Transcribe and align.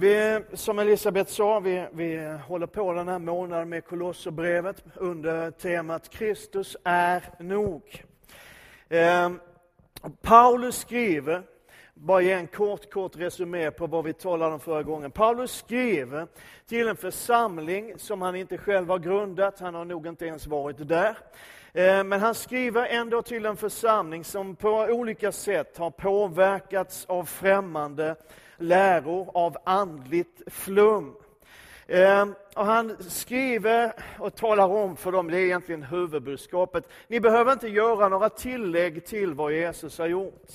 Vi, 0.00 0.40
som 0.52 0.78
Elisabeth 0.78 1.30
sa, 1.30 1.60
vi, 1.60 1.86
vi 1.92 2.38
håller 2.46 2.66
på 2.66 2.92
den 2.92 3.08
här 3.08 3.18
månaden 3.18 3.68
med 3.68 3.84
Kolosserbrevet 3.84 4.84
under 4.94 5.50
temat 5.50 6.08
Kristus 6.08 6.76
är 6.84 7.22
nog. 7.38 8.04
Eh, 8.88 9.30
Paulus 10.22 10.78
skriver, 10.78 11.42
bara 11.94 12.20
ge 12.20 12.32
en 12.32 12.46
kort, 12.46 12.92
kort 12.92 13.16
resumé 13.16 13.70
på 13.70 13.86
vad 13.86 14.04
vi 14.04 14.12
talade 14.12 14.54
om 14.54 14.60
förra 14.60 14.82
gången. 14.82 15.10
Paulus 15.10 15.52
skriver 15.52 16.26
till 16.66 16.88
en 16.88 16.96
församling 16.96 17.92
som 17.96 18.22
han 18.22 18.36
inte 18.36 18.58
själv 18.58 18.88
har 18.88 18.98
grundat, 18.98 19.60
han 19.60 19.74
har 19.74 19.84
nog 19.84 20.06
inte 20.06 20.26
ens 20.26 20.46
varit 20.46 20.88
där. 20.88 21.16
Ehm, 21.72 22.08
men 22.08 22.20
han 22.20 22.34
skriver 22.34 22.86
ändå 22.86 23.22
till 23.22 23.46
en 23.46 23.56
församling 23.56 24.24
som 24.24 24.56
på 24.56 24.70
olika 24.70 25.32
sätt 25.32 25.78
har 25.78 25.90
påverkats 25.90 27.06
av 27.06 27.24
främmande 27.24 28.16
läror, 28.60 29.30
av 29.34 29.56
andligt 29.64 30.42
flum. 30.46 31.14
Ehm, 31.88 32.34
och 32.56 32.66
han 32.66 32.96
skriver 33.00 33.92
och 34.18 34.34
talar 34.34 34.68
om 34.68 34.96
för 34.96 35.12
dem, 35.12 35.30
det 35.30 35.38
är 35.38 35.44
egentligen 35.44 35.82
huvudbudskapet, 35.82 36.88
ni 37.08 37.20
behöver 37.20 37.52
inte 37.52 37.68
göra 37.68 38.08
några 38.08 38.28
tillägg 38.28 39.06
till 39.06 39.34
vad 39.34 39.52
Jesus 39.52 39.98
har 39.98 40.06
gjort. 40.06 40.50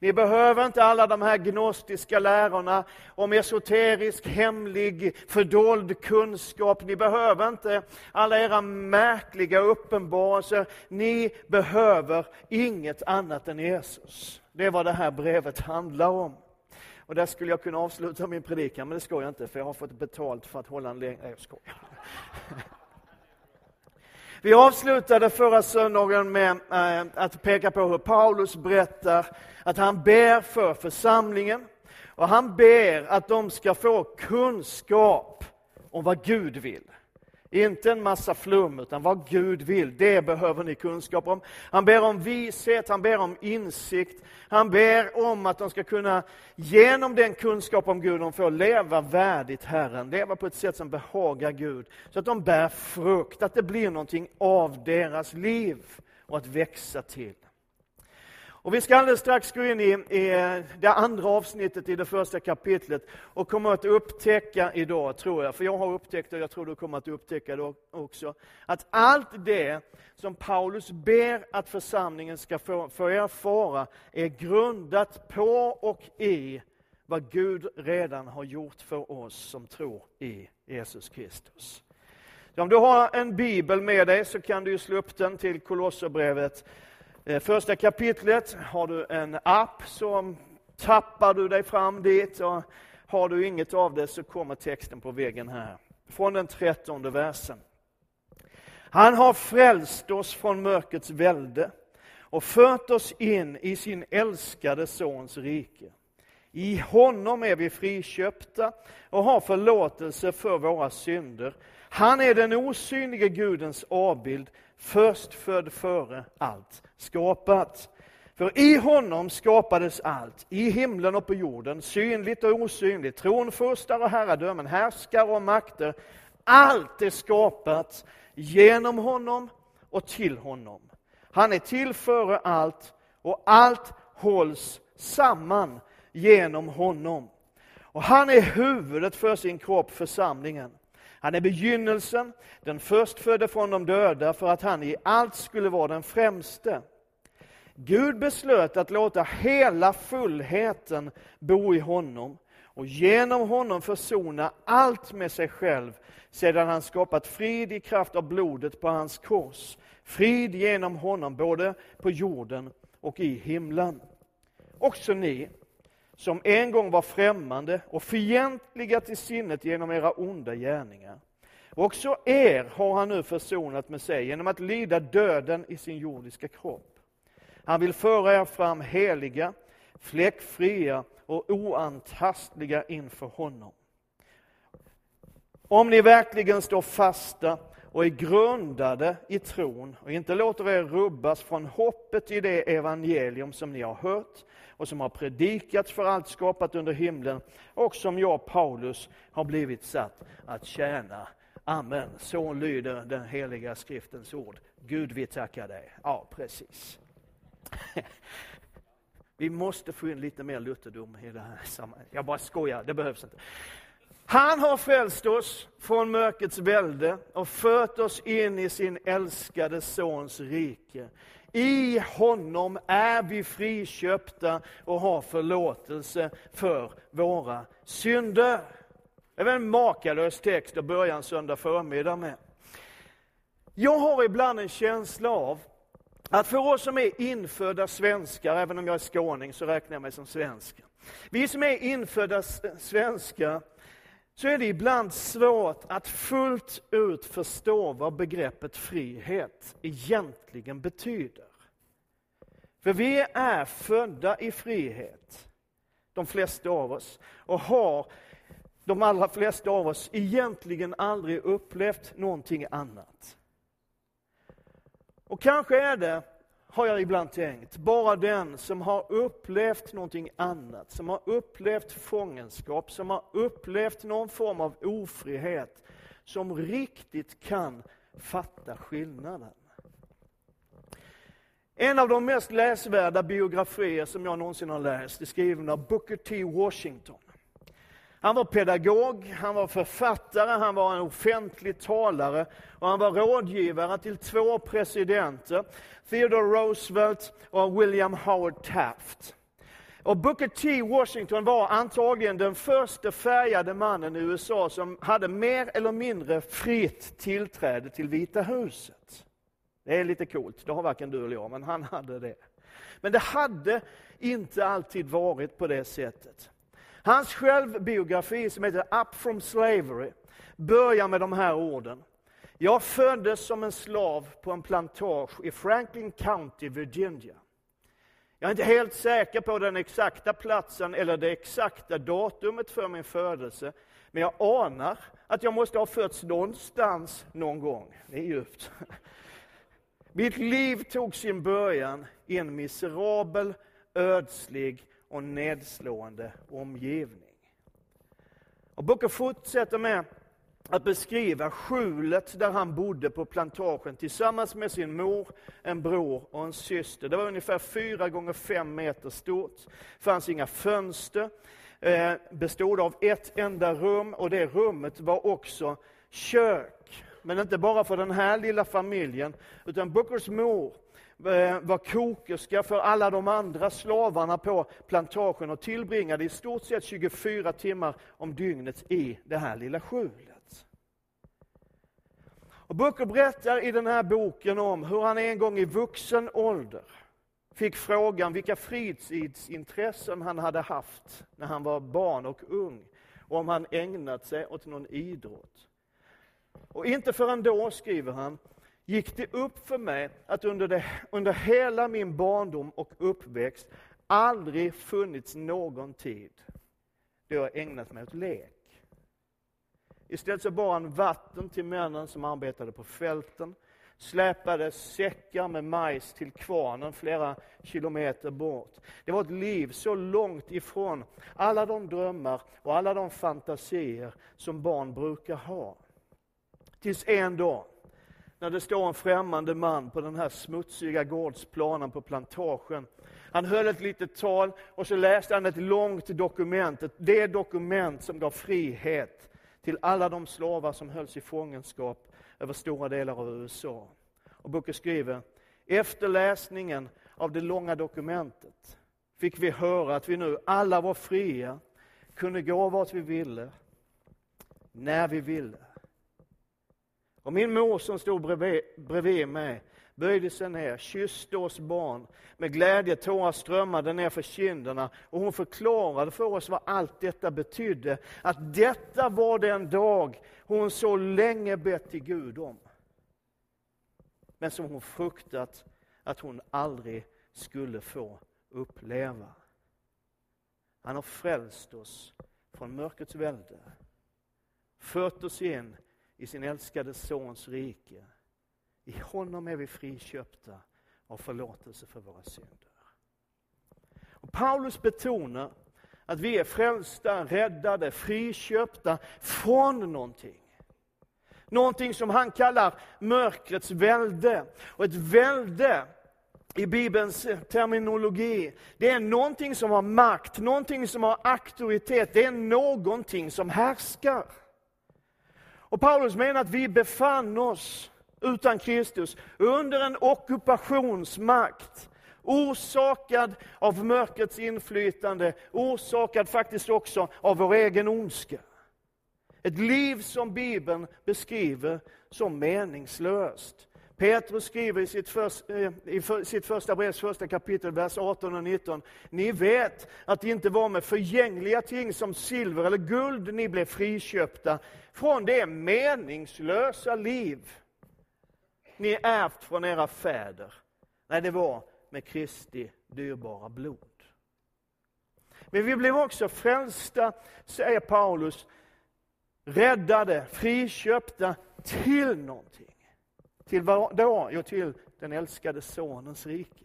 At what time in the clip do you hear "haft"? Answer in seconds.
390.60-391.24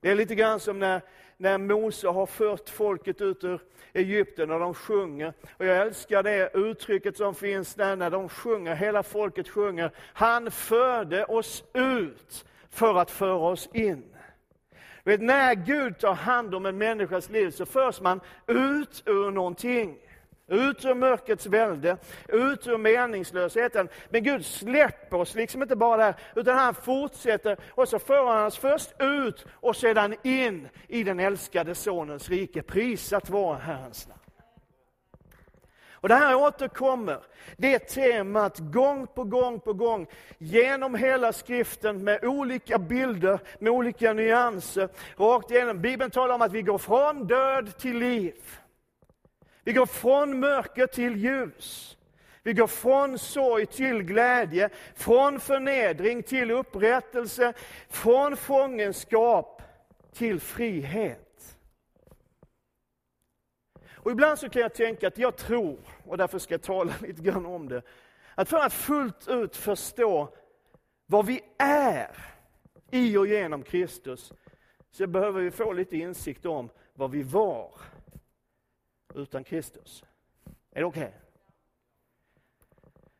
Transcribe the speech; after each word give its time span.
Det 0.00 0.10
är 0.10 0.14
lite 0.14 0.34
grann 0.34 0.60
som 0.60 0.78
när, 0.78 1.02
när 1.36 1.58
Mose 1.58 2.08
har 2.08 2.26
fört 2.26 2.68
folket 2.68 3.20
ut 3.20 3.44
ur 3.44 3.60
Egypten 3.92 4.50
och 4.50 4.60
de 4.60 4.74
sjunger. 4.74 5.32
Och 5.56 5.66
jag 5.66 5.76
älskar 5.76 6.22
det 6.22 6.50
uttrycket 6.54 7.16
som 7.16 7.34
finns 7.34 7.74
där 7.74 7.96
när 7.96 8.10
de 8.10 8.28
sjunger, 8.28 8.74
hela 8.74 9.02
folket 9.02 9.48
sjunger. 9.48 9.90
Han 9.96 10.50
förde 10.50 11.24
oss 11.24 11.64
ut 11.72 12.44
för 12.70 12.94
att 12.94 13.10
föra 13.10 13.48
oss 13.48 13.68
in. 13.72 14.04
Vet, 15.04 15.20
när 15.20 15.54
Gud 15.54 15.98
tar 15.98 16.14
hand 16.14 16.54
om 16.54 16.66
en 16.66 16.78
människas 16.78 17.30
liv 17.30 17.50
så 17.50 17.66
förs 17.66 18.00
man 18.00 18.20
ut 18.46 19.02
ur 19.06 19.30
någonting. 19.30 19.98
Ut 20.46 20.84
ur 20.84 20.94
mörkrets 20.94 21.46
välde, 21.46 21.96
ut 22.28 22.66
ur 22.66 22.78
meningslösheten. 22.78 23.88
Men 24.10 24.22
Gud 24.22 24.46
släpper 24.46 25.16
oss 25.16 25.34
liksom 25.34 25.62
inte 25.62 25.76
bara 25.76 25.96
där, 25.96 26.14
utan 26.34 26.58
han 26.58 26.74
fortsätter 26.74 27.56
och 27.70 27.88
så 27.88 27.98
för 27.98 28.26
han 28.26 28.46
oss 28.46 28.58
först 28.58 28.92
ut 28.98 29.46
och 29.50 29.76
sedan 29.76 30.14
in 30.22 30.68
i 30.88 31.04
den 31.04 31.20
älskade 31.20 31.74
Sonens 31.74 32.28
rike. 32.28 32.62
Prisat 32.62 33.30
vare 33.30 33.58
Herrens 33.58 34.08
namn. 34.08 34.20
Och 36.04 36.08
det 36.08 36.14
här 36.14 36.34
återkommer, 36.34 37.20
det 37.56 37.78
temat 37.78 38.58
gång 38.58 39.06
på 39.06 39.24
gång 39.24 39.60
på 39.60 39.72
gång 39.72 40.06
genom 40.38 40.94
hela 40.94 41.32
skriften 41.32 42.04
med 42.04 42.24
olika 42.24 42.78
bilder, 42.78 43.38
med 43.58 43.72
olika 43.72 44.12
nyanser. 44.12 44.88
Rakt 45.16 45.50
igenom. 45.50 45.80
Bibeln 45.80 46.10
talar 46.10 46.34
om 46.34 46.42
att 46.42 46.52
vi 46.52 46.62
går 46.62 46.78
från 46.78 47.26
död 47.26 47.78
till 47.78 47.98
liv. 47.98 48.34
Vi 49.64 49.72
går 49.72 49.86
från 49.86 50.40
mörker 50.40 50.86
till 50.86 51.16
ljus. 51.16 51.96
Vi 52.42 52.52
går 52.52 52.66
från 52.66 53.18
sorg 53.18 53.66
till 53.66 54.02
glädje, 54.02 54.68
från 54.94 55.40
förnedring 55.40 56.22
till 56.22 56.50
upprättelse, 56.50 57.52
från 57.88 58.36
fångenskap 58.36 59.62
till 60.12 60.40
frihet. 60.40 61.56
Och 63.92 64.10
ibland 64.10 64.38
så 64.38 64.48
kan 64.48 64.62
jag 64.62 64.74
tänka 64.74 65.08
att 65.08 65.18
jag 65.18 65.36
tror, 65.36 65.78
och 66.06 66.18
därför 66.18 66.38
ska 66.38 66.54
jag 66.54 66.62
tala 66.62 66.92
lite 67.00 67.22
grann 67.22 67.46
om 67.46 67.68
det, 67.68 67.82
att 68.34 68.48
för 68.48 68.58
att 68.58 68.72
fullt 68.72 69.28
ut 69.28 69.56
förstå 69.56 70.28
vad 71.06 71.26
vi 71.26 71.40
är 71.58 72.16
i 72.90 73.16
och 73.16 73.26
genom 73.26 73.62
Kristus, 73.62 74.32
så 74.90 75.06
behöver 75.06 75.40
vi 75.40 75.50
få 75.50 75.72
lite 75.72 75.96
insikt 75.96 76.46
om 76.46 76.70
vad 76.94 77.10
vi 77.10 77.22
var 77.22 77.70
utan 79.14 79.44
Kristus. 79.44 80.04
Är 80.70 80.80
det 80.80 80.84
okej? 80.84 81.02
Okay? 81.02 81.20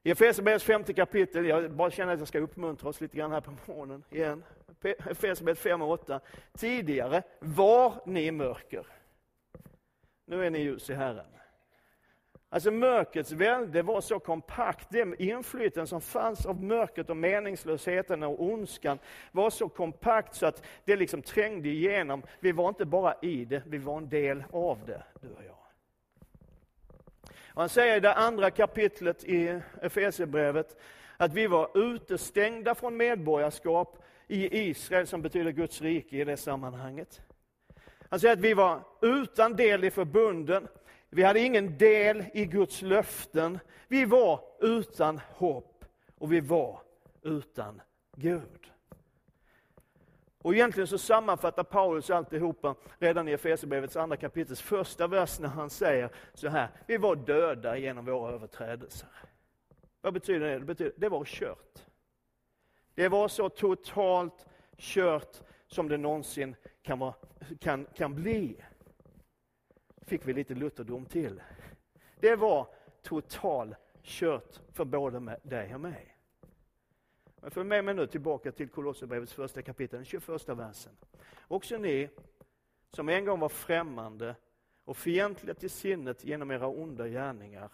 I 0.07 0.11
Efesierbrevets 0.11 0.65
femte 0.65 0.93
kapitel, 0.93 1.47
jag 1.47 1.71
bara 1.71 1.91
känner 1.91 2.13
att 2.13 2.19
jag 2.19 2.29
ska 2.29 2.39
uppmuntra 2.39 2.89
oss 2.89 3.01
lite 3.01 3.17
grann 3.17 3.33
här 3.33 3.41
på 3.41 3.53
morgonen 3.67 4.05
igen. 4.11 4.45
Efesierbrevet 4.83 5.59
5 5.59 5.83
och 5.83 5.91
8. 5.91 6.21
Tidigare 6.59 7.23
var 7.39 7.95
ni 8.07 8.31
mörker. 8.31 8.87
Nu 10.27 10.47
är 10.47 10.51
ni 10.51 10.59
ljus 10.59 10.91
i 10.91 10.95
Herren. 10.95 11.27
Alltså 12.49 12.71
mörkrets 12.71 13.33
välde 13.33 13.83
var 13.83 14.01
så 14.01 14.19
kompakt, 14.19 14.91
den 14.91 15.15
inflytande 15.23 15.87
som 15.87 16.01
fanns 16.01 16.47
av 16.47 16.63
mörkret 16.63 17.11
och 17.11 17.17
meningslösheten 17.17 18.23
och 18.23 18.43
ondskan 18.43 18.99
var 19.33 19.51
så 19.51 19.69
kompakt 19.69 20.35
så 20.35 20.47
att 20.47 20.63
det 20.85 20.97
liksom 20.97 21.23
trängde 21.23 21.69
igenom. 21.69 22.23
Vi 22.41 22.53
var 22.53 22.69
inte 22.69 22.85
bara 22.85 23.15
i 23.23 23.45
det, 23.45 23.63
vi 23.67 23.79
var 23.79 23.97
en 23.97 24.09
del 24.09 24.45
av 24.53 24.79
det, 24.87 25.03
du 25.21 25.29
och 25.29 25.45
jag. 25.47 25.64
Han 27.55 27.69
säger 27.69 27.97
i 27.97 28.01
det 28.01 28.15
andra 28.15 28.51
kapitlet 28.51 29.25
i 29.25 29.61
Efesierbrevet 29.83 30.77
att 31.17 31.33
vi 31.33 31.47
var 31.47 31.79
utestängda 31.95 32.75
från 32.75 32.97
medborgarskap 32.97 33.99
i 34.27 34.69
Israel, 34.69 35.07
som 35.07 35.23
betyder 35.23 35.51
Guds 35.51 35.83
rike 35.83 36.17
i 36.17 36.25
det 36.25 36.37
sammanhanget. 36.37 37.21
Han 38.09 38.21
säger 38.21 38.33
att 38.33 38.41
vi 38.41 38.55
var 38.55 38.81
utan 39.03 39.57
del 39.57 39.85
i 39.85 39.91
förbunden. 39.91 40.69
Vi 41.11 41.23
hade 41.23 41.41
ingen 41.41 41.79
del 41.79 42.25
i 42.35 42.45
Guds 42.45 42.83
löften. 42.83 43.59
Vi 43.89 44.05
var 44.05 44.41
utan 44.61 45.21
hopp 45.31 45.85
och 46.19 46.33
vi 46.33 46.41
var 46.41 46.81
utan 47.23 47.83
Gud. 48.17 48.71
Och 50.45 50.55
egentligen 50.55 50.87
så 50.87 50.99
sammanfattar 50.99 51.65
Paulus 51.65 52.11
alltihopa 52.11 52.75
redan 52.99 53.29
i 53.29 53.33
Efesierbrevets 53.33 53.97
andra 53.97 54.17
kapitels 54.17 54.61
första 54.61 55.07
vers 55.07 55.41
när 55.41 55.49
han 55.49 55.71
säger 55.71 56.11
så 56.35 56.49
här, 56.49 56.69
vi 56.87 56.97
var 56.97 57.17
döda 57.17 57.77
genom 57.79 58.05
våra 58.05 58.33
överträdelser. 58.33 59.09
Vad 60.01 60.13
betyder 60.13 60.47
det? 60.47 60.59
Det 60.59 60.65
betyder, 60.65 60.93
det 60.97 61.09
var 61.09 61.25
kört. 61.25 61.85
Det 62.95 63.09
var 63.09 63.29
så 63.29 63.49
totalt 63.49 64.47
kört 64.77 65.41
som 65.67 65.89
det 65.89 65.97
någonsin 65.97 66.57
kan, 66.83 66.99
vara, 66.99 67.15
kan, 67.61 67.87
kan 67.95 68.15
bli. 68.15 68.65
Fick 69.97 70.29
vi 70.29 70.33
lite 70.33 70.55
lutherdom 70.55 71.07
till. 71.07 71.43
Det 72.21 72.37
var 72.37 72.67
totalt 73.03 73.77
kört 74.03 74.61
för 74.73 74.85
både 74.85 75.39
dig 75.43 75.75
och 75.75 75.81
mig. 75.81 76.14
Men 77.45 77.51
följ 77.51 77.69
med 77.69 77.85
mig 77.85 77.95
nu 77.95 78.07
tillbaka 78.07 78.53
till 78.53 78.69
Kolosserbrevets 78.69 79.33
första 79.33 79.63
kapitel, 79.63 79.97
den 79.97 80.05
21 80.05 80.49
versen. 80.49 80.93
Också 81.49 81.77
ni 81.77 82.09
som 82.91 83.09
en 83.09 83.25
gång 83.25 83.41
var 83.41 83.49
främmande 83.49 84.37
och 84.85 84.97
fientliga 84.97 85.55
till 85.55 85.71
sinnet 85.71 86.25
genom 86.25 86.51
era 86.51 86.67
onda 86.67 87.09
gärningar, 87.09 87.71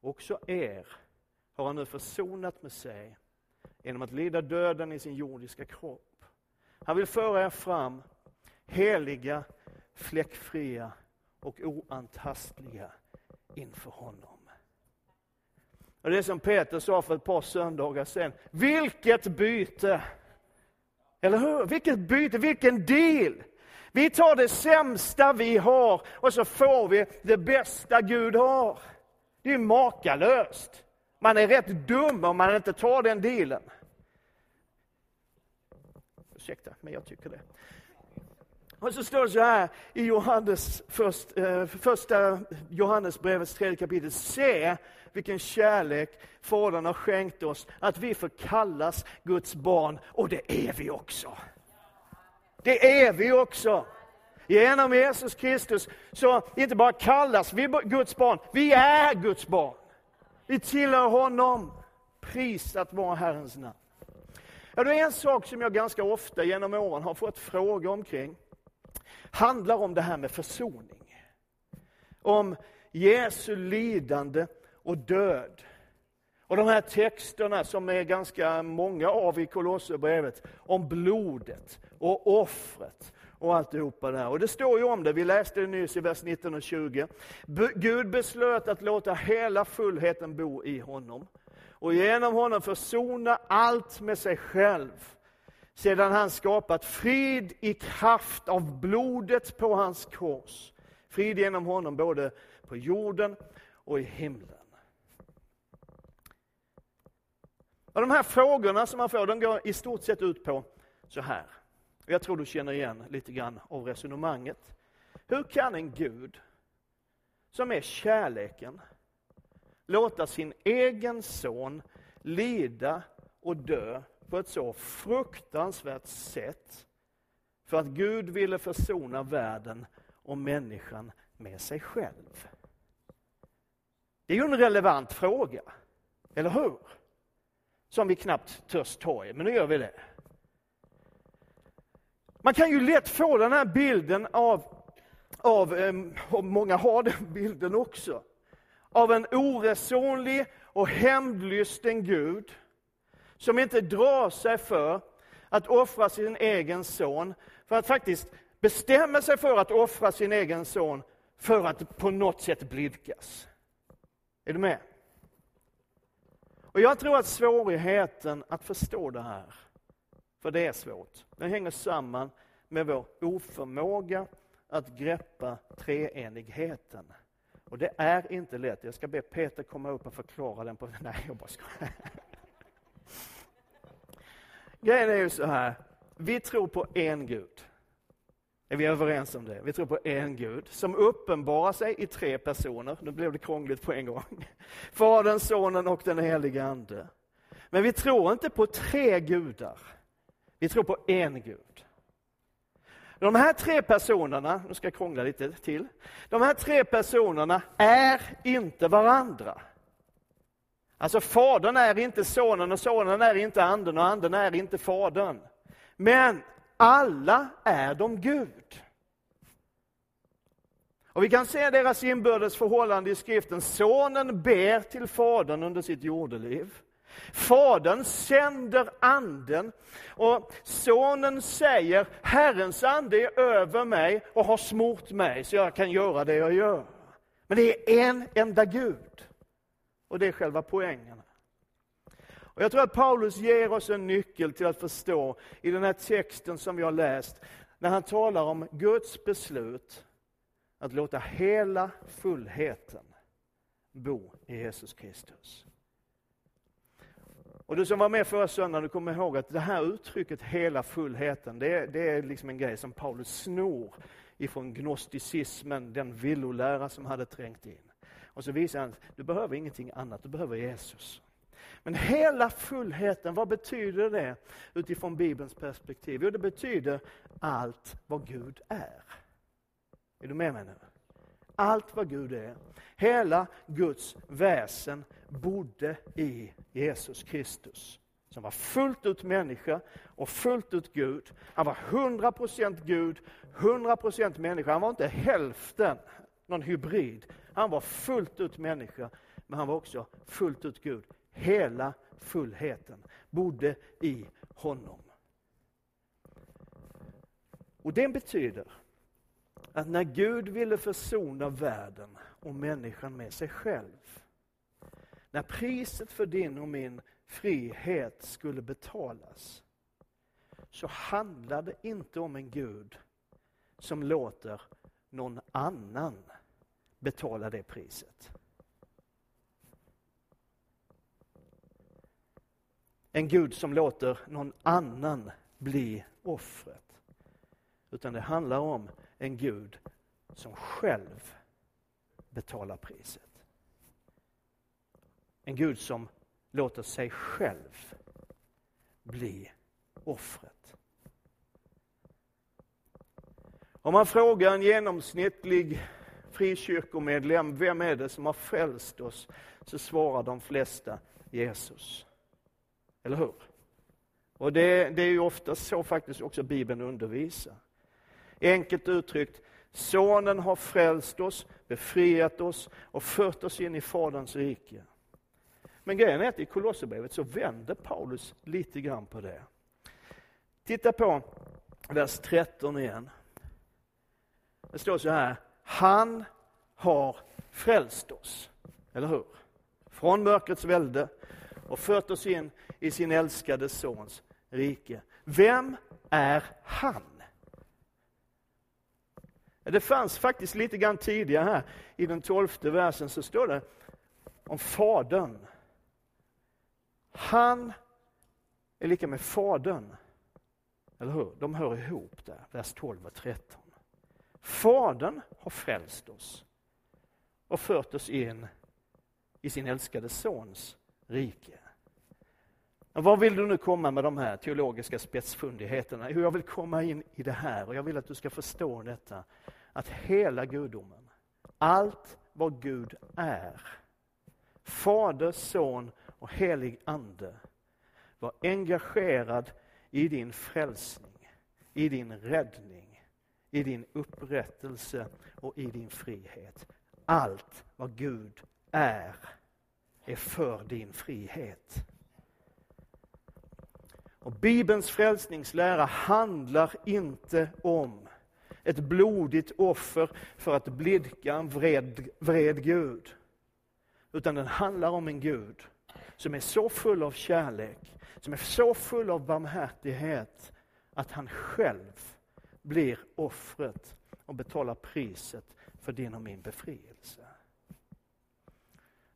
också 0.00 0.38
er 0.46 0.86
har 1.54 1.66
han 1.66 1.76
nu 1.76 1.84
försonat 1.84 2.62
med 2.62 2.72
sig 2.72 3.16
genom 3.82 4.02
att 4.02 4.12
lida 4.12 4.40
döden 4.42 4.92
i 4.92 4.98
sin 4.98 5.14
jordiska 5.14 5.64
kropp. 5.64 6.24
Han 6.78 6.96
vill 6.96 7.06
föra 7.06 7.44
er 7.44 7.50
fram 7.50 8.02
heliga, 8.66 9.44
fläckfria 9.94 10.92
och 11.40 11.60
oantastliga 11.60 12.92
inför 13.54 13.90
honom. 13.90 14.39
Och 16.02 16.10
det 16.10 16.18
är 16.18 16.22
som 16.22 16.40
Peter 16.40 16.78
sa 16.78 17.02
för 17.02 17.14
ett 17.14 17.24
par 17.24 17.40
söndagar 17.40 18.04
sedan. 18.04 18.32
Vilket 18.50 19.26
byte! 19.26 20.02
Eller 21.20 21.38
hur? 21.38 21.66
Vilket 21.66 21.98
byte, 21.98 22.38
vilken 22.38 22.86
deal! 22.86 23.42
Vi 23.92 24.10
tar 24.10 24.36
det 24.36 24.48
sämsta 24.48 25.32
vi 25.32 25.56
har 25.56 26.02
och 26.08 26.34
så 26.34 26.44
får 26.44 26.88
vi 26.88 27.06
det 27.22 27.36
bästa 27.36 28.00
Gud 28.00 28.36
har. 28.36 28.78
Det 29.42 29.52
är 29.52 29.58
makalöst. 29.58 30.84
Man 31.18 31.36
är 31.36 31.48
rätt 31.48 31.66
dum 31.66 32.24
om 32.24 32.36
man 32.36 32.56
inte 32.56 32.72
tar 32.72 33.02
den 33.02 33.20
dealen. 33.20 33.62
Ursäkta, 36.36 36.74
men 36.80 36.92
jag 36.92 37.04
tycker 37.04 37.30
det. 37.30 37.40
Och 38.78 38.94
så 38.94 39.04
står 39.04 39.24
det 39.24 39.30
så 39.30 39.40
här 39.40 39.68
i 39.94 40.04
Johannes 40.04 40.82
först, 40.88 41.38
eh, 41.38 41.66
första 41.66 42.40
Johannesbrevets 42.68 43.54
tredje 43.54 43.76
kapitel. 43.76 44.10
Se 44.10 44.76
vilken 45.12 45.38
kärlek 45.38 46.10
Fadern 46.40 46.86
har 46.86 46.92
skänkt 46.92 47.42
oss, 47.42 47.66
att 47.78 47.98
vi 47.98 48.14
får 48.14 48.28
kallas 48.28 49.04
Guds 49.22 49.54
barn, 49.54 49.98
och 50.04 50.28
det 50.28 50.68
är 50.68 50.72
vi 50.72 50.90
också. 50.90 51.36
Det 52.62 53.02
är 53.02 53.12
vi 53.12 53.32
också. 53.32 53.86
Genom 54.46 54.94
Jesus 54.94 55.34
Kristus 55.34 55.88
så 56.12 56.42
inte 56.56 56.76
bara 56.76 56.92
kallas 56.92 57.52
vi 57.52 57.68
Guds 57.84 58.16
barn, 58.16 58.38
vi 58.52 58.72
är 58.72 59.14
Guds 59.14 59.46
barn. 59.46 59.74
Vi 60.46 60.60
tillhör 60.60 61.08
honom. 61.08 61.72
Prisat 62.20 62.92
vara 62.92 63.14
Herrens 63.14 63.56
namn. 63.56 63.74
Ja, 64.74 64.84
det 64.84 64.94
är 64.94 65.04
en 65.04 65.12
sak 65.12 65.46
som 65.46 65.60
jag 65.60 65.74
ganska 65.74 66.04
ofta 66.04 66.44
genom 66.44 66.74
åren 66.74 67.02
har 67.02 67.14
fått 67.14 67.38
frågor 67.38 67.90
omkring. 67.90 68.36
handlar 69.30 69.74
om 69.74 69.94
det 69.94 70.00
här 70.00 70.16
med 70.16 70.30
försoning. 70.30 71.16
Om 72.22 72.56
Jesu 72.92 73.56
lidande 73.56 74.46
och 74.82 74.98
död. 74.98 75.62
Och 76.46 76.56
de 76.56 76.66
här 76.66 76.80
texterna 76.80 77.64
som 77.64 77.88
är 77.88 78.02
ganska 78.02 78.62
många 78.62 79.10
av 79.10 79.38
i 79.38 79.46
Kolosserbrevet, 79.46 80.46
om 80.58 80.88
blodet 80.88 81.78
och 81.98 82.40
offret 82.40 83.12
och 83.38 83.56
alltihopa 83.56 84.10
där. 84.10 84.28
Och 84.28 84.38
det 84.38 84.48
står 84.48 84.78
ju 84.78 84.84
om 84.84 85.02
det, 85.02 85.12
vi 85.12 85.24
läste 85.24 85.60
det 85.60 85.66
nyss 85.66 85.96
i 85.96 86.00
vers 86.00 86.22
19 86.22 86.54
och 86.54 86.62
20. 86.62 87.06
Gud 87.74 88.10
beslöt 88.10 88.68
att 88.68 88.82
låta 88.82 89.14
hela 89.14 89.64
fullheten 89.64 90.36
bo 90.36 90.64
i 90.64 90.78
honom 90.78 91.26
och 91.70 91.94
genom 91.94 92.34
honom 92.34 92.62
försona 92.62 93.38
allt 93.46 94.00
med 94.00 94.18
sig 94.18 94.36
själv 94.36 95.16
sedan 95.74 96.12
han 96.12 96.30
skapat 96.30 96.84
frid 96.84 97.52
i 97.60 97.74
kraft 97.74 98.48
av 98.48 98.80
blodet 98.80 99.56
på 99.56 99.74
hans 99.74 100.04
kors. 100.04 100.72
Frid 101.08 101.38
genom 101.38 101.66
honom 101.66 101.96
både 101.96 102.30
på 102.68 102.76
jorden 102.76 103.36
och 103.72 104.00
i 104.00 104.02
himlen. 104.02 104.59
Och 107.92 108.00
de 108.00 108.10
här 108.10 108.22
frågorna 108.22 108.86
som 108.86 108.98
man 108.98 109.08
får, 109.08 109.26
de 109.26 109.40
går 109.40 109.60
i 109.64 109.72
stort 109.72 110.02
sett 110.02 110.22
ut 110.22 110.44
på 110.44 110.64
så 111.08 111.20
här. 111.20 111.46
Jag 112.06 112.22
tror 112.22 112.36
du 112.36 112.46
känner 112.46 112.72
igen 112.72 113.04
lite 113.08 113.32
grann 113.32 113.60
av 113.68 113.86
resonemanget. 113.86 114.76
Hur 115.26 115.42
kan 115.42 115.74
en 115.74 115.90
Gud 115.90 116.40
som 117.50 117.72
är 117.72 117.80
kärleken, 117.80 118.80
låta 119.86 120.26
sin 120.26 120.52
egen 120.64 121.22
son 121.22 121.82
lida 122.16 123.02
och 123.40 123.56
dö 123.56 124.02
på 124.26 124.38
ett 124.38 124.48
så 124.48 124.72
fruktansvärt 124.72 126.06
sätt 126.06 126.86
för 127.64 127.76
att 127.76 127.86
Gud 127.86 128.30
ville 128.30 128.58
försona 128.58 129.22
världen 129.22 129.86
och 130.12 130.38
människan 130.38 131.12
med 131.36 131.60
sig 131.60 131.80
själv. 131.80 132.48
Det 134.26 134.34
är 134.34 134.38
ju 134.38 134.44
en 134.44 134.58
relevant 134.58 135.12
fråga, 135.12 135.62
eller 136.34 136.50
hur? 136.50 136.78
Som 137.90 138.08
vi 138.08 138.14
knappt 138.16 138.68
törs 138.68 138.96
ta 138.96 139.24
i, 139.24 139.32
men 139.32 139.46
nu 139.46 139.52
gör 139.54 139.66
vi 139.66 139.78
det. 139.78 139.92
Man 142.42 142.54
kan 142.54 142.70
ju 142.70 142.80
lätt 142.80 143.08
få 143.08 143.38
den 143.38 143.52
här 143.52 143.64
bilden 143.64 144.26
av, 144.32 144.64
av 145.38 145.78
ehm, 145.78 146.14
och 146.30 146.44
många 146.44 146.76
har 146.76 147.02
den 147.02 147.32
bilden 147.32 147.74
också, 147.74 148.22
av 148.92 149.12
en 149.12 149.26
oresonlig 149.32 150.46
och 150.58 150.88
hämndlysten 150.88 152.04
Gud 152.04 152.52
som 153.36 153.58
inte 153.58 153.80
drar 153.80 154.30
sig 154.30 154.58
för 154.58 155.00
att 155.48 155.66
offra 155.66 156.08
sin 156.08 156.36
egen 156.36 156.84
son, 156.84 157.34
för 157.66 157.76
att 157.76 157.86
faktiskt 157.86 158.28
bestämma 158.60 159.22
sig 159.22 159.36
för 159.36 159.58
att 159.58 159.70
offra 159.70 160.12
sin 160.12 160.32
egen 160.32 160.64
son 160.64 161.02
för 161.38 161.64
att 161.64 161.96
på 161.96 162.10
något 162.10 162.40
sätt 162.40 162.70
blidkas. 162.70 163.48
Är 164.44 164.52
du 164.52 164.58
med? 164.58 164.78
Och 166.72 166.80
Jag 166.80 166.98
tror 166.98 167.16
att 167.16 167.26
svårigheten 167.26 168.44
att 168.48 168.64
förstå 168.64 169.10
det 169.10 169.22
här, 169.22 169.54
för 170.42 170.50
det 170.50 170.66
är 170.66 170.72
svårt, 170.72 171.24
den 171.36 171.50
hänger 171.50 171.70
samman 171.70 172.30
med 172.68 172.86
vår 172.86 173.06
oförmåga 173.20 174.26
att 174.68 174.88
greppa 174.88 175.58
treenigheten. 175.76 177.12
Och 177.64 177.78
det 177.78 177.90
är 177.98 178.32
inte 178.32 178.58
lätt. 178.58 178.84
Jag 178.84 178.94
ska 178.94 179.08
be 179.08 179.22
Peter 179.22 179.62
komma 179.62 179.90
upp 179.90 180.06
och 180.06 180.14
förklara 180.14 180.64
den 180.64 180.76
på... 180.76 180.88
Nej, 181.00 181.24
jag 181.26 181.36
bara 181.36 181.48
skojar. 181.48 181.92
Grejen 184.80 185.10
är 185.10 185.14
ju 185.14 185.30
så 185.30 185.46
här, 185.46 185.74
vi 186.16 186.40
tror 186.40 186.66
på 186.66 186.86
en 186.94 187.26
Gud. 187.26 187.64
Är 188.72 188.76
vi 188.76 188.86
överens 188.86 189.34
om 189.34 189.44
det? 189.44 189.60
Vi 189.64 189.72
tror 189.72 189.86
på 189.86 189.98
en 190.04 190.36
Gud 190.36 190.68
som 190.68 190.94
uppenbarar 190.94 191.72
sig 191.72 191.94
i 191.98 192.06
tre 192.06 192.38
personer. 192.38 192.96
Nu 193.00 193.10
blev 193.10 193.32
det 193.32 193.38
krångligt 193.38 193.82
på 193.82 193.92
en 193.92 194.06
gång. 194.06 194.48
Fadern, 194.92 195.40
Sonen 195.40 195.86
och 195.86 196.02
den 196.04 196.18
helige 196.18 196.64
Ande. 196.64 197.06
Men 197.70 197.82
vi 197.82 197.92
tror 197.92 198.32
inte 198.32 198.50
på 198.50 198.66
tre 198.66 199.20
gudar. 199.20 199.78
Vi 200.58 200.68
tror 200.68 200.82
på 200.82 200.96
en 201.06 201.42
Gud. 201.42 201.84
De 203.18 203.34
här 203.34 203.52
tre 203.52 203.82
personerna, 203.82 204.62
nu 204.68 204.74
ska 204.74 204.86
jag 204.86 204.94
krångla 204.94 205.22
lite 205.22 205.52
till. 205.52 205.86
De 206.28 206.42
här 206.42 206.54
tre 206.54 206.84
personerna 206.84 207.62
är 207.76 208.20
inte 208.44 208.88
varandra. 208.88 209.60
Alltså 210.98 211.20
Fadern 211.20 211.76
är 211.76 211.98
inte 211.98 212.24
Sonen 212.24 212.72
och 212.72 212.80
Sonen 212.80 213.22
är 213.22 213.34
inte 213.34 213.64
Anden 213.64 213.98
och 213.98 214.04
Anden 214.04 214.34
är 214.34 214.54
inte 214.54 214.78
Fadern. 214.78 215.40
Men 215.96 216.42
alla 216.80 217.48
är 217.64 217.94
de 217.94 218.20
Gud. 218.20 218.82
Och 221.12 221.24
Vi 221.24 221.28
kan 221.28 221.46
se 221.46 221.70
deras 221.70 222.04
inbördes 222.04 222.56
förhållande 222.56 223.10
i 223.10 223.14
skriften. 223.14 223.60
Sonen 223.60 224.42
ber 224.42 224.80
till 224.80 225.06
Fadern 225.06 225.62
under 225.62 225.82
sitt 225.82 226.04
jordeliv. 226.04 226.74
Fadern 227.32 228.04
sänder 228.04 228.90
anden 229.00 229.72
och 230.08 230.52
sonen 230.62 231.42
säger 231.42 232.06
Herrens 232.22 232.84
ande 232.84 233.24
är 233.24 233.40
över 233.40 233.84
mig 233.84 234.24
och 234.32 234.44
har 234.44 234.56
smort 234.56 235.10
mig 235.10 235.44
så 235.44 235.56
jag 235.56 235.74
kan 235.74 235.90
göra 235.90 236.24
det 236.24 236.34
jag 236.34 236.52
gör. 236.52 236.84
Men 237.46 237.56
det 237.56 237.90
är 237.90 238.08
en 238.08 238.28
enda 238.34 238.64
Gud. 238.64 239.26
Och 240.08 240.18
det 240.18 240.26
är 240.26 240.32
själva 240.32 240.62
poängen. 240.62 241.22
Och 242.60 242.64
jag 242.64 242.72
tror 242.72 242.82
att 242.82 242.92
Paulus 242.92 243.36
ger 243.36 243.72
oss 243.72 243.90
en 243.90 244.06
nyckel 244.06 244.52
till 244.52 244.66
att 244.66 244.80
förstå 244.80 245.36
i 245.60 245.70
den 245.70 245.82
här 245.82 245.92
texten 245.92 246.58
som 246.58 246.76
vi 246.76 246.82
har 246.82 246.92
läst, 246.92 247.40
när 247.78 247.90
han 247.90 248.02
talar 248.02 248.42
om 248.42 248.68
Guds 248.72 249.24
beslut 249.24 250.04
att 250.78 250.92
låta 250.92 251.18
hela 251.18 251.90
fullheten 252.06 253.04
bo 253.92 254.32
i 254.46 254.56
Jesus 254.56 254.92
Kristus. 254.92 255.66
Och 257.66 257.76
du 257.76 257.86
som 257.86 257.98
var 257.98 258.08
med 258.08 258.26
förra 258.26 258.48
söndagen, 258.48 258.82
du 258.82 258.88
kommer 258.88 259.14
ihåg 259.14 259.36
att 259.36 259.48
det 259.48 259.60
här 259.60 259.94
uttrycket 259.94 260.42
hela 260.42 260.82
fullheten, 260.82 261.58
det 261.58 261.74
är, 261.74 261.86
det 261.86 262.10
är 262.10 262.22
liksom 262.22 262.48
en 262.48 262.58
grej 262.58 262.76
som 262.76 262.92
Paulus 262.92 263.42
snor 263.42 263.94
ifrån 264.38 264.74
gnosticismen, 264.74 265.92
den 265.92 266.14
villolära 266.14 266.88
som 266.88 267.06
hade 267.06 267.26
trängt 267.26 267.66
in. 267.66 267.90
Och 268.24 268.44
så 268.44 268.52
visar 268.52 268.80
han 268.80 268.90
att 268.90 269.16
du 269.16 269.22
behöver 269.22 269.56
ingenting 269.56 269.90
annat, 269.94 270.22
du 270.22 270.28
behöver 270.28 270.56
Jesus. 270.56 271.22
Men 271.82 271.94
hela 271.94 272.50
fullheten, 272.50 273.34
vad 273.34 273.48
betyder 273.48 274.10
det 274.10 274.36
utifrån 274.74 275.16
Bibelns 275.16 275.54
perspektiv? 275.54 276.20
Jo, 276.22 276.30
det 276.30 276.38
betyder 276.38 277.00
allt 277.40 277.96
vad 278.06 278.26
Gud 278.26 278.60
är. 278.68 279.02
Är 280.20 280.28
du 280.28 280.34
med 280.34 280.54
mig 280.54 280.64
nu? 280.64 280.74
Allt 281.56 281.96
vad 281.96 282.08
Gud 282.08 282.32
är. 282.32 282.56
Hela 282.96 283.46
Guds 283.66 284.16
väsen 284.28 285.04
bodde 285.28 285.96
i 286.14 286.52
Jesus 286.72 287.22
Kristus. 287.22 288.00
Som 288.30 288.42
var 288.42 288.50
fullt 288.50 289.06
ut 289.06 289.22
människa 289.22 289.80
och 290.04 290.28
fullt 290.28 290.74
ut 290.74 290.92
Gud. 290.92 291.32
Han 291.54 291.66
var 291.66 291.74
100% 291.74 292.78
Gud, 292.84 293.20
100% 293.56 294.38
människa. 294.38 294.72
Han 294.72 294.80
var 294.80 294.90
inte 294.90 295.06
hälften, 295.06 295.98
någon 296.46 296.62
hybrid. 296.62 297.26
Han 297.54 297.70
var 297.70 297.80
fullt 297.80 298.40
ut 298.40 298.58
människa, 298.58 299.10
men 299.46 299.58
han 299.58 299.68
var 299.68 299.74
också 299.74 300.06
fullt 300.26 300.64
ut 300.64 300.82
Gud. 300.82 301.04
Hela 301.32 301.94
fullheten 302.18 303.02
bodde 303.30 303.76
i 304.00 304.26
honom. 304.54 305.02
Och 307.82 307.92
det 307.92 308.08
betyder 308.08 308.72
att 309.72 309.88
när 309.88 310.04
Gud 310.04 310.48
ville 310.48 310.76
försona 310.76 311.48
världen 311.48 312.18
och 312.20 312.54
människan 312.54 313.16
med 313.16 313.32
sig 313.32 313.48
själv, 313.48 314.22
när 315.30 315.42
priset 315.42 316.12
för 316.12 316.26
din 316.26 316.58
och 316.58 316.68
min 316.68 317.00
frihet 317.26 318.22
skulle 318.22 318.62
betalas, 318.62 319.62
så 320.70 320.86
handlar 320.86 321.62
det 321.62 321.74
inte 321.82 322.20
om 322.20 322.36
en 322.36 322.50
Gud 322.50 322.98
som 323.78 324.02
låter 324.02 324.62
någon 325.10 325.40
annan 325.52 326.22
betala 326.98 327.50
det 327.50 327.62
priset. 327.62 328.30
En 333.12 333.28
Gud 333.28 333.54
som 333.54 333.74
låter 333.74 334.18
någon 334.28 334.52
annan 334.62 335.30
bli 335.58 336.04
offret. 336.22 336.98
Utan 337.90 338.12
det 338.12 338.20
handlar 338.20 338.58
om 338.58 338.88
en 339.18 339.36
Gud 339.36 339.78
som 340.34 340.54
själv 340.54 341.34
betalar 342.30 342.76
priset. 342.76 343.42
En 345.42 345.56
Gud 345.56 345.78
som 345.78 346.08
låter 346.50 346.82
sig 346.82 347.10
själv 347.10 347.94
bli 349.02 349.52
offret. 350.04 350.74
Om 353.82 353.92
man 353.92 354.06
frågar 354.06 354.54
en 354.54 354.62
genomsnittlig 354.62 355.82
frikyrkomedlem, 356.30 357.56
vem 357.56 357.80
är 357.80 357.96
det 357.96 358.08
som 358.08 358.26
har 358.26 358.32
frälst 358.32 359.00
oss? 359.00 359.28
Så 359.66 359.78
svarar 359.78 360.22
de 360.22 360.40
flesta 360.40 360.98
Jesus. 361.30 362.06
Eller 363.02 363.16
hur? 363.16 363.34
Och 364.38 364.52
det, 364.52 364.90
det 364.90 365.02
är 365.02 365.10
ju 365.10 365.18
ofta 365.18 365.54
så 365.54 365.82
faktiskt 365.82 366.20
också 366.20 366.42
Bibeln 366.42 366.80
undervisar. 366.80 367.54
Enkelt 368.40 368.88
uttryckt, 368.88 369.40
Sonen 369.72 370.38
har 370.38 370.56
frälst 370.56 371.20
oss, 371.20 371.46
befriat 371.68 372.40
oss 372.40 372.68
och 372.74 373.02
fört 373.02 373.44
oss 373.44 373.60
in 373.60 373.74
i 373.74 373.80
Faderns 373.80 374.36
rike. 374.36 374.82
Men 375.84 375.96
grejen 375.96 376.20
är 376.20 376.28
att 376.28 376.38
i 376.38 376.44
Kolosserbrevet 376.44 377.12
så 377.12 377.22
vänder 377.22 377.74
Paulus 377.74 378.34
lite 378.42 378.80
grann 378.80 379.06
på 379.06 379.20
det. 379.20 379.42
Titta 380.64 380.92
på 380.92 381.22
vers 381.88 382.18
13 382.18 382.78
igen. 382.78 383.10
Det 384.70 384.78
står 384.78 384.98
så 384.98 385.10
här, 385.10 385.36
han 385.62 386.24
har 386.74 387.16
frälst 387.50 388.12
oss, 388.12 388.50
eller 388.92 389.06
hur? 389.06 389.24
Från 389.86 390.22
mörkrets 390.22 390.64
välde 390.64 391.08
och 391.68 391.78
fört 391.78 392.10
oss 392.10 392.26
in 392.26 392.50
i 392.80 392.90
sin 392.90 393.12
älskade 393.12 393.68
sons 393.68 394.22
rike. 394.50 395.02
Vem 395.24 395.76
är 396.10 396.44
han? 396.62 397.02
Det 399.62 399.80
fanns 399.80 400.18
faktiskt 400.18 400.54
lite 400.54 400.78
grann 400.78 400.96
tidigare 400.96 401.44
här, 401.44 401.62
i 401.96 402.06
den 402.06 402.22
tolfte 402.22 402.70
versen, 402.70 403.08
så 403.08 403.22
står 403.22 403.46
det 403.46 403.62
om 404.46 404.58
Fadern. 404.58 405.46
Han 407.12 407.72
är 408.78 408.88
lika 408.88 409.06
med 409.06 409.20
Fadern. 409.20 409.96
Eller 410.98 411.12
hur? 411.12 411.32
De 411.38 411.54
hör 411.54 411.78
ihop 411.78 412.24
där, 412.24 412.46
vers 412.50 412.72
12 412.72 413.06
och 413.06 413.14
13. 413.14 413.60
Fadern 414.42 415.20
har 415.38 415.50
frälst 415.50 416.08
oss. 416.08 416.44
och 417.48 417.60
fört 417.60 417.94
oss 417.94 418.10
in 418.10 418.46
i 419.42 419.50
sin 419.50 419.66
älskade 419.66 420.08
sons 420.08 420.76
rike. 421.06 421.58
Vad 422.92 423.20
vill 423.20 423.36
du 423.36 423.46
nu 423.46 423.56
komma 423.56 423.90
med 423.90 424.04
de 424.04 424.18
här 424.18 424.36
teologiska 424.36 424.98
spetsfundigheterna? 424.98 426.10
Jo, 426.10 426.20
jag 426.20 426.30
vill 426.30 426.42
komma 426.42 426.82
in 426.82 427.02
i 427.14 427.22
det 427.22 427.32
här 427.32 427.68
och 427.68 427.74
jag 427.74 427.82
vill 427.82 427.96
att 427.96 428.06
du 428.06 428.14
ska 428.14 428.30
förstå 428.30 428.82
detta. 428.82 429.24
Att 429.72 429.88
hela 429.88 430.46
gudomen, 430.46 431.10
allt 431.58 432.18
vad 432.32 432.62
Gud 432.62 432.94
är, 433.16 433.60
Fader, 434.62 435.32
Son 435.32 435.90
och 436.18 436.32
helig 436.32 436.80
Ande, 436.84 437.34
var 438.18 438.32
engagerad 438.42 439.50
i 439.90 440.08
din 440.08 440.32
frälsning, 440.32 441.28
i 441.74 441.88
din 441.88 442.12
räddning, 442.12 443.04
i 443.50 443.62
din 443.62 443.86
upprättelse 443.92 445.06
och 445.34 445.58
i 445.58 445.66
din 445.66 445.90
frihet. 445.90 446.72
Allt 447.04 447.64
vad 447.76 447.96
Gud 447.96 448.40
är, 448.70 449.16
är 450.04 450.16
för 450.16 450.64
din 450.64 450.92
frihet. 450.92 451.86
Och 454.22 454.32
Bibelns 454.32 454.90
frälsningslära 454.90 455.84
handlar 455.84 456.74
inte 456.84 457.50
om 457.62 458.08
ett 458.64 458.78
blodigt 458.78 459.52
offer 459.58 460.10
för 460.36 460.54
att 460.54 460.68
blidka 460.68 461.34
en 461.34 461.48
vred, 461.48 462.08
vred 462.18 462.62
Gud. 462.62 463.14
Utan 464.12 464.34
den 464.34 464.46
handlar 464.46 464.90
om 464.90 465.08
en 465.08 465.20
Gud 465.20 465.62
som 466.16 466.34
är 466.34 466.40
så 466.40 466.68
full 466.68 467.02
av 467.02 467.10
kärlek, 467.10 467.94
som 468.20 468.32
är 468.32 468.36
så 468.36 468.74
full 468.74 469.10
av 469.10 469.26
barmhärtighet 469.26 470.52
att 470.94 471.12
han 471.12 471.28
själv 471.28 472.16
blir 472.62 472.98
offret 473.14 473.96
och 474.26 474.34
betalar 474.34 474.74
priset 474.74 475.56
för 475.80 475.92
din 475.92 476.14
och 476.14 476.22
min 476.22 476.40
befrielse. 476.40 477.26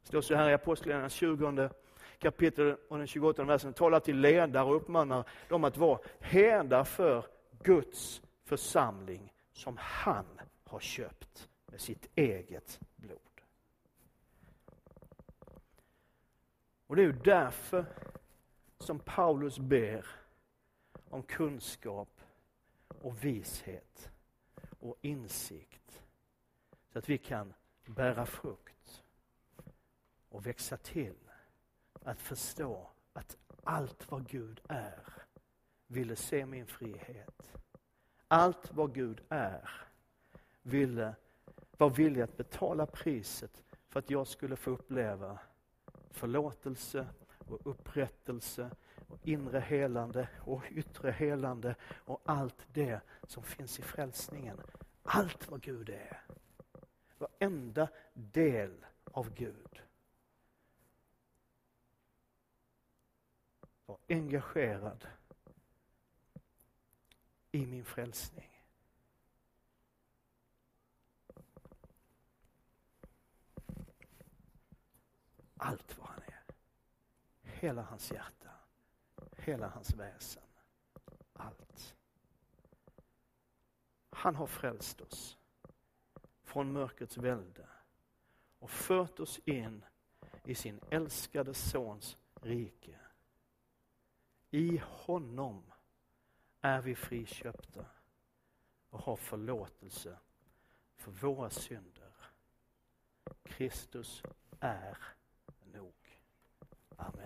Det 0.02 0.08
står 0.08 0.20
så 0.20 0.34
här 0.34 0.50
i 0.50 0.54
Apostlagärningarna 0.54 1.08
20 1.08 1.46
kapitel 2.24 2.76
och 2.88 2.98
den 2.98 3.06
28 3.06 3.44
versen 3.44 3.72
talar 3.72 4.00
till 4.00 4.20
ledare 4.20 4.64
och 4.64 4.76
uppmanar 4.76 5.28
dem 5.48 5.64
att 5.64 5.76
vara 5.76 5.98
herdar 6.20 6.84
för 6.84 7.26
Guds 7.62 8.22
församling 8.44 9.32
som 9.52 9.76
han 9.80 10.26
har 10.64 10.80
köpt 10.80 11.48
med 11.66 11.80
sitt 11.80 12.08
eget 12.14 12.80
blod. 12.96 13.18
Och 16.87 16.96
det 16.96 17.02
är 17.02 17.06
ju 17.06 17.12
därför 17.12 17.84
som 18.78 18.98
Paulus 18.98 19.58
ber 19.58 20.06
om 21.08 21.22
kunskap 21.22 22.20
och 23.02 23.24
vishet 23.24 24.10
och 24.80 24.96
insikt 25.00 26.02
så 26.92 26.98
att 26.98 27.08
vi 27.08 27.18
kan 27.18 27.54
bära 27.87 28.26
frukt 28.26 29.02
och 30.28 30.46
växa 30.46 30.76
till 30.76 31.23
att 32.04 32.20
förstå 32.20 32.90
att 33.12 33.36
allt 33.64 34.10
vad 34.10 34.28
Gud 34.28 34.60
är 34.68 35.04
ville 35.86 36.16
se 36.16 36.46
min 36.46 36.66
frihet. 36.66 37.52
Allt 38.28 38.72
vad 38.72 38.94
Gud 38.94 39.20
är 39.28 39.70
ville, 40.62 41.14
var 41.78 41.90
villig 41.90 42.20
att 42.20 42.36
betala 42.36 42.86
priset 42.86 43.64
för 43.88 43.98
att 43.98 44.10
jag 44.10 44.26
skulle 44.26 44.56
få 44.56 44.70
uppleva 44.70 45.38
förlåtelse 46.10 47.06
och 47.38 47.66
upprättelse 47.66 48.70
och 49.08 49.28
inre 49.28 49.60
helande 49.60 50.28
och 50.38 50.62
yttre 50.70 51.10
helande 51.10 51.74
och 51.94 52.22
allt 52.24 52.66
det 52.72 53.00
som 53.22 53.42
finns 53.42 53.78
i 53.78 53.82
frälsningen. 53.82 54.60
Allt 55.02 55.50
vad 55.50 55.60
Gud 55.60 55.88
är. 55.88 56.22
Varenda 57.18 57.88
del 58.14 58.84
av 59.04 59.34
Gud. 59.34 59.82
Var 63.87 63.99
engagerad 64.09 65.07
i 67.51 67.66
min 67.66 67.85
frälsning. 67.85 68.51
Allt 75.57 75.99
vad 75.99 76.09
han 76.09 76.23
är. 76.23 76.42
Hela 77.42 77.83
hans 77.83 78.12
hjärta. 78.12 78.51
Hela 79.37 79.68
hans 79.68 79.94
väsen. 79.94 80.42
Allt. 81.33 81.94
Han 84.11 84.35
har 84.37 84.47
frälst 84.47 85.01
oss 85.01 85.38
från 86.42 86.73
mörkrets 86.73 87.16
välde 87.16 87.68
och 88.59 88.70
fört 88.70 89.20
oss 89.20 89.38
in 89.38 89.85
i 90.44 90.55
sin 90.55 90.81
älskade 90.90 91.55
sons 91.55 92.16
rike. 92.35 93.03
I 94.54 94.82
honom 94.84 95.62
är 96.60 96.80
vi 96.80 96.94
friköpta 96.94 97.86
och 98.90 98.98
har 98.98 99.16
förlåtelse 99.16 100.18
för 100.96 101.10
våra 101.10 101.50
synder. 101.50 102.12
Kristus 103.42 104.22
är 104.60 104.98
nog. 105.72 105.94
Amen. 106.96 107.23